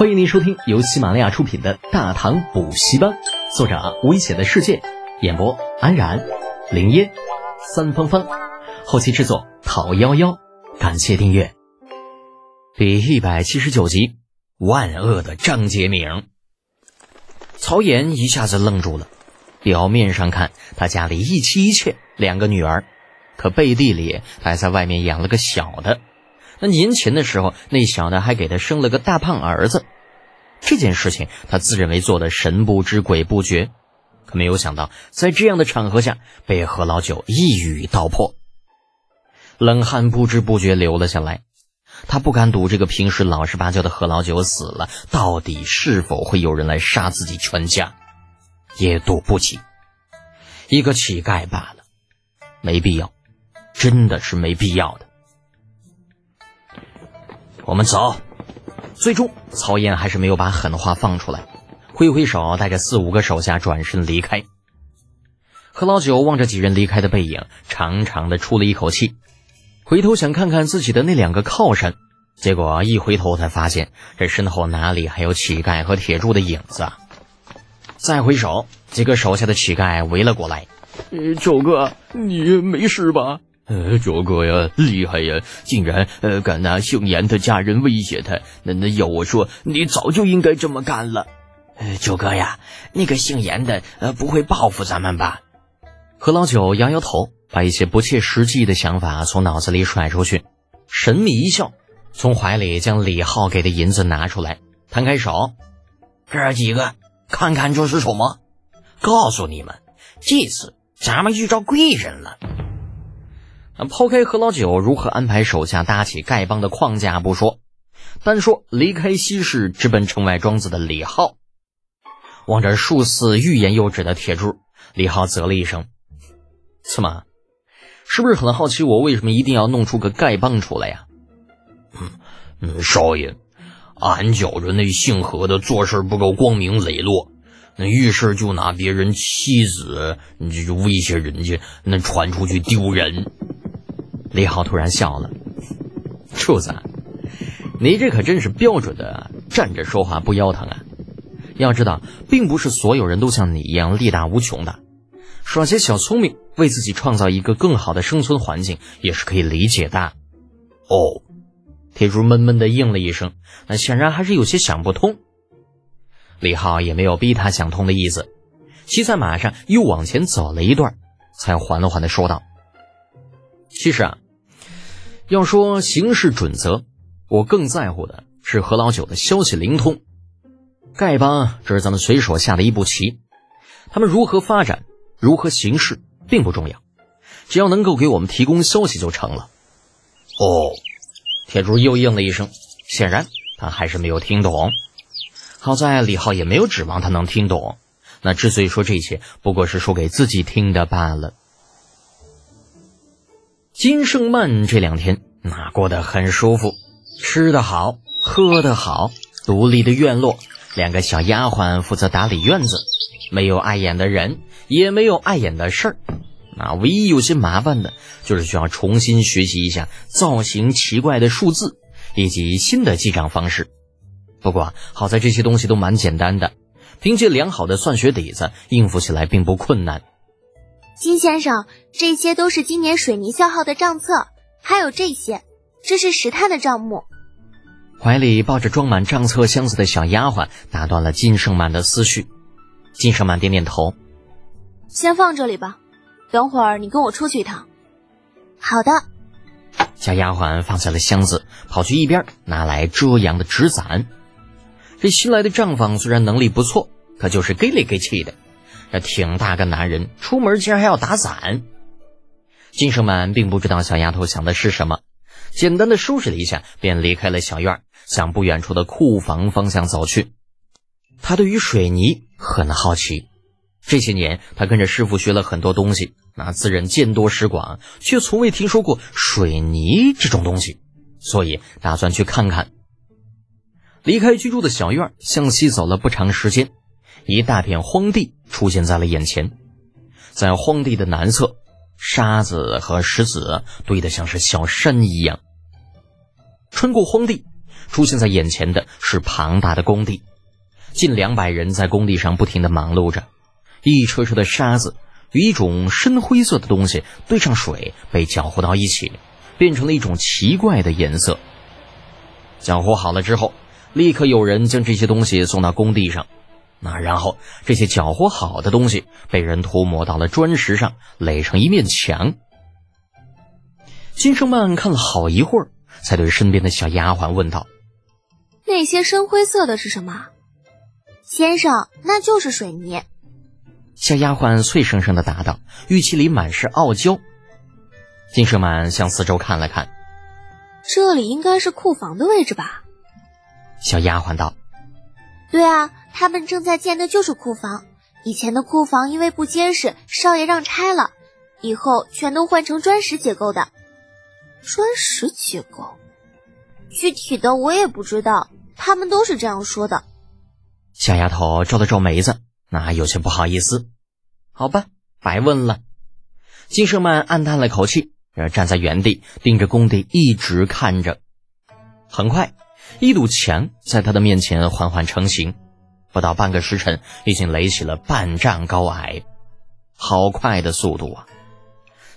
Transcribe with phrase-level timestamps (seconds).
[0.00, 3.10] 欢迎您收听由喜马拉雅出品的《大唐补习班》，
[3.54, 4.80] 作者危险的世界，
[5.20, 6.26] 演播安然、
[6.70, 7.12] 林烟、
[7.74, 8.26] 三芳芳，
[8.86, 10.38] 后期制作讨幺幺，
[10.78, 11.52] 感谢订阅。
[12.74, 14.14] 第一百七十九集，
[14.56, 16.24] 万恶的张杰明。
[17.58, 19.06] 曹岩一下子愣住了，
[19.62, 22.84] 表面上看他家里一妻一妾两个女儿，
[23.36, 26.00] 可背地里还在外面养了个小的。
[26.60, 29.84] 那年前的时候，那小的还给他生了个大胖儿子。
[30.60, 33.70] 这件事情他自认为做的神不知鬼不觉，
[34.26, 38.34] 可没有想到在这样的场合下被何老九一语道破，
[39.58, 41.40] 冷汗不知不觉流了下来。
[42.06, 47.96] 他不敢赌这个平时老实巴交的何老九死了，到底是否会有人来杀自己全家，
[48.78, 49.58] 也赌不起。
[50.68, 51.84] 一个乞丐罢了，
[52.60, 53.12] 没必要，
[53.74, 55.09] 真的是没必要的。
[57.64, 58.16] 我们走。
[58.94, 61.46] 最终，曹燕还是没有把狠话放出来，
[61.94, 64.44] 挥挥手，带着四五个手下转身离开。
[65.72, 69.14] 何老九望着几人离开的背影，长长的出了一口气，
[69.84, 71.94] 回头想看看自己的那两个靠山，
[72.36, 76.98] 结果一回头才发现这身后哪里还有乞丐和铁柱的影子啊！
[77.96, 80.66] 再回首，几个手下的乞丐围了过来
[81.40, 83.40] ：“九哥，你没事吧？”
[83.70, 88.40] 呃，九哥呀，厉害呀，竟然呃敢拿姓严的家人威胁他。
[88.64, 91.28] 那那要我说，你早就应该这么干了。
[91.76, 92.58] 呃，九哥呀，
[92.92, 95.42] 那个姓严的呃不会报复咱们吧？
[96.18, 100.42] 何老九摇摇头，把一些不切实际的想法从脑子里甩出去，
[100.88, 101.70] 神秘一笑，
[102.12, 104.58] 从怀里将李浩给的银子拿出来，
[104.90, 105.52] 摊开手，
[106.28, 106.94] 哥几个
[107.28, 108.40] 看看这是什么？
[109.00, 109.76] 告诉你们，
[110.20, 112.36] 这次咱们遇到贵人了。
[113.88, 117.60] 抛开何老九如何安排手下搭起丐帮的框架不说，
[118.22, 121.36] 单说离开西市直奔城外庄子的李浩，
[122.46, 124.56] 望着数次欲言又止的铁柱，
[124.94, 125.86] 李浩啧了一声
[126.82, 127.22] ：“怎么，
[128.06, 131.06] 是不是很好奇我为什么一定要弄出个丐帮出来呀
[132.60, 133.36] ？”“嗯，少爷，
[133.94, 137.32] 俺觉着那姓何的做事不够光明磊落，
[137.76, 143.30] 那遇事就拿别人妻子你就威胁人家，那传出去丢人。”
[144.30, 145.30] 李浩突然笑了
[146.34, 146.74] ：“柱子，
[147.80, 150.82] 你这可真是标准的站着说话不腰疼啊！
[151.56, 154.78] 要知道，并不是所有人都像你一样力大无穷的，
[155.44, 160.12] 耍些小聪明，为自己创造一个更好的生存环境，也是可以理解的。”
[160.88, 161.22] 哦，
[161.94, 163.32] 铁柱闷闷的应了一声，
[163.66, 165.18] 那显然还是有些想不通。
[166.38, 168.28] 李浩也没有逼他想通的意思，
[168.86, 170.94] 骑在马上又往前走了一段，
[171.36, 172.42] 才缓了缓的说道。
[173.68, 174.18] 其实啊，
[175.30, 176.82] 要说行事准则，
[177.28, 180.00] 我更在乎的是何老九的消息灵通。
[180.96, 183.20] 丐帮这是咱们随手下的一步棋，
[183.92, 184.82] 他们如何发展、
[185.20, 186.80] 如何行事并不重要，
[187.48, 189.46] 只要能够给我们提供消息就成了。
[190.40, 190.72] 哦，
[191.46, 192.50] 铁柱又应了一声，
[192.88, 194.72] 显然他还是没有听懂。
[195.60, 197.78] 好在李浩也没有指望他能听懂，
[198.20, 201.34] 那之所以说这些，不过是说给自己听的罢了。
[203.80, 206.74] 金圣曼这两天那过得很舒服，
[207.18, 209.10] 吃得好，喝得好，
[209.46, 210.38] 独立的院落，
[210.74, 212.76] 两个小丫鬟负责打理院子，
[213.30, 215.96] 没有碍眼的人，也没有碍眼的事儿。
[216.58, 221.78] 那唯一有些麻烦的，就是需要重新学习一下造型奇怪的数字
[222.14, 223.68] 以及新的记账方式。
[224.42, 226.52] 不过好在这些东西都蛮简单的，
[227.00, 230.02] 凭借良好的算学底子，应付起来并不困难。
[231.00, 234.26] 金先生，这些都是今年水泥消耗的账册，
[234.62, 235.42] 还有这些，
[235.82, 237.04] 这是石炭的账目。
[237.98, 242.26] 怀里抱着装满账册箱子的小丫鬟打断了金圣满的思绪。
[242.92, 243.94] 金圣满点点头，
[244.88, 245.78] 先放这里吧，
[246.30, 247.66] 等会儿你跟我出去一趟。
[248.58, 248.92] 好的。
[249.94, 254.06] 小丫鬟放下了箱子，跑去一边拿来遮阳的纸伞。
[255.00, 258.34] 这新来的账房虽然能力不错，可就是给里给气的。
[258.92, 261.62] 这挺大个男人，出门竟然还要打伞。
[262.72, 265.00] 金生满并不知道小丫头想的是什么，
[265.50, 270.32] 简单的收拾了一下，便离开了小院，向不远处的库房方向走去。
[271.22, 273.28] 他对于水泥很好奇，
[273.84, 280.80] 这些年他跟着师傅学了很多东西，那自认见多识广，却从未听说过水泥这种东西，
[281.18, 282.70] 所以打算去看看。
[284.02, 286.70] 离开居住的小院，向西走了不长时间。
[287.26, 289.52] 一大片荒地出现在了眼前，
[290.32, 291.56] 在荒地的南侧，
[291.96, 295.40] 沙子和石子堆得像是小山一样。
[296.70, 297.44] 穿过荒地，
[297.88, 300.22] 出现在眼前的是庞大的工地，
[300.92, 303.24] 近两百人在工地上不停地忙碌着，
[303.82, 304.96] 一车车的沙子
[305.32, 309.12] 与一种深灰色的东西兑上水，被搅和到一起，
[309.58, 311.38] 变成了一种奇怪的颜色。
[312.60, 313.52] 搅和好了之后，
[313.92, 316.26] 立刻有人将这些东西送到工地上，
[316.80, 322.34] 那然后这些搅和好的东西被人涂抹到了砖石上，垒成一面墙。
[324.14, 325.70] 金生曼看了好一会儿。
[326.02, 327.66] 才对身边的小丫鬟问道
[328.64, 330.28] ：“那些深灰色的是什么？”
[331.22, 333.02] 先生，那就是水泥。
[333.96, 337.18] 小丫鬟脆生生的答道，语气里满是傲娇。
[338.32, 339.90] 金生满向四周看了看，
[340.88, 342.82] 这里应该是库房的位置吧？
[343.78, 344.54] 小丫鬟道
[345.52, 347.86] ：“对啊，他们正在建的就是库房。
[348.26, 351.12] 以前的库房因为不结实，少爷让拆了，
[351.62, 353.68] 以后全都换成砖石结构的。”
[354.60, 355.94] 砖石结构，
[356.90, 360.04] 具体的我也不知道，他们都是这样说的。
[360.92, 363.88] 小丫头皱了皱眉子，那有些不好意思。
[364.52, 364.84] 好吧，
[365.22, 365.78] 白问了。
[366.68, 368.12] 金胜曼暗叹了口气，
[368.52, 371.20] 站在原地盯着工地一直看着。
[372.10, 372.52] 很快，
[372.98, 375.54] 一堵墙在他的面前缓缓成型，
[376.12, 379.22] 不到半个时辰，已经垒起了半丈高矮。
[379.96, 381.26] 好快的速度啊！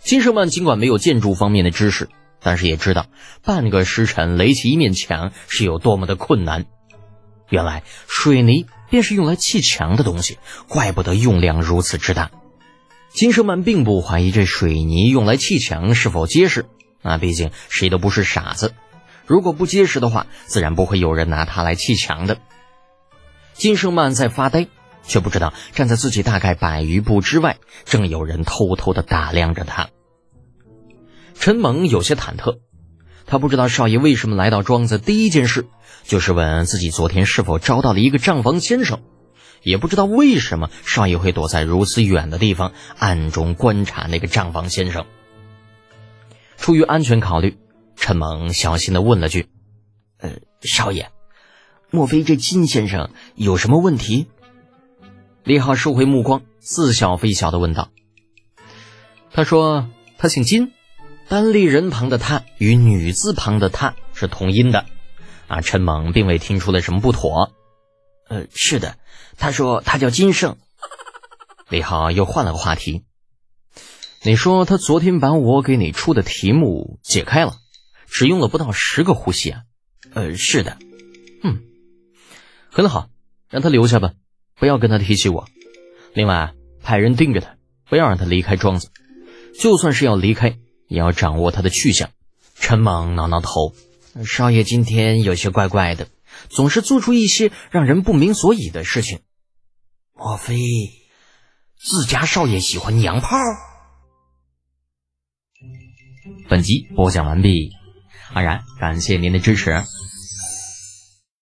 [0.01, 2.09] 金胜曼尽管没有建筑方面的知识。
[2.45, 3.05] 但是也知道
[3.41, 6.65] 半个时辰垒起一面墙是有多么的困难。
[7.47, 10.37] 原来水泥便是用来砌墙的东西，
[10.67, 12.31] 怪不得用量如此之大。
[13.13, 16.65] 金生曼并不怀疑这水泥用来砌墙是否结实，
[17.01, 18.73] 那毕竟谁都不是傻子。
[19.25, 22.39] 如果不结实的话，自然不会有人拿它来砌墙的。
[23.53, 24.67] 金生曼在发呆，
[25.03, 29.89] 却不知道站在自己大概百余步之外，正有人偷偷的打量着他。
[31.35, 32.59] 陈猛有些忐忑，
[33.25, 35.67] 他不知道少爷为什么来到庄子，第一件事
[36.03, 39.01] 就是问自己昨天是否招到了一个账房先生，
[39.61, 45.05] 也不知道为什么少爷会躲在如此远的地方暗中观察那个账房先生。
[46.57, 47.57] 出于安全考虑，
[47.97, 49.49] 陈猛小心的问了句
[50.19, 51.09] ：“呃，少爷，
[51.93, 54.25] 莫非这金先生有什么问题？”
[55.45, 57.91] 李浩收回目光，似笑非笑的问道
[59.31, 59.87] ：“他说
[60.17, 60.73] 他姓金。”
[61.29, 64.85] 单立人旁的他与女字旁的他是同音的，
[65.47, 67.53] 啊，陈猛并未听出来什么不妥。
[68.27, 68.97] 呃，是的，
[69.37, 70.57] 他说他叫金胜。
[71.69, 73.03] 李浩又换了个话题，
[74.23, 77.53] 你说他昨天把我给你出的题目解开了，
[78.07, 79.61] 只用了不到十个呼吸啊？
[80.13, 80.77] 呃，是的。
[82.73, 83.07] 很好，
[83.49, 84.13] 让他留下吧，
[84.55, 85.47] 不要跟他提起我。
[86.13, 87.55] 另外，派人盯着他，
[87.87, 88.89] 不要让他离开庄子，
[89.57, 90.57] 就算是要离开。
[90.89, 92.11] 也要掌握他的去向。
[92.53, 93.73] 陈猛挠挠头，
[94.27, 96.07] 少爷今天有些怪怪的，
[96.49, 99.21] 总是做出一些让人不明所以的事情。
[100.13, 100.55] 莫非
[101.79, 103.37] 自家少爷喜欢娘炮？
[106.47, 107.71] 本集播讲完毕，
[108.33, 109.83] 安然感谢您的支持。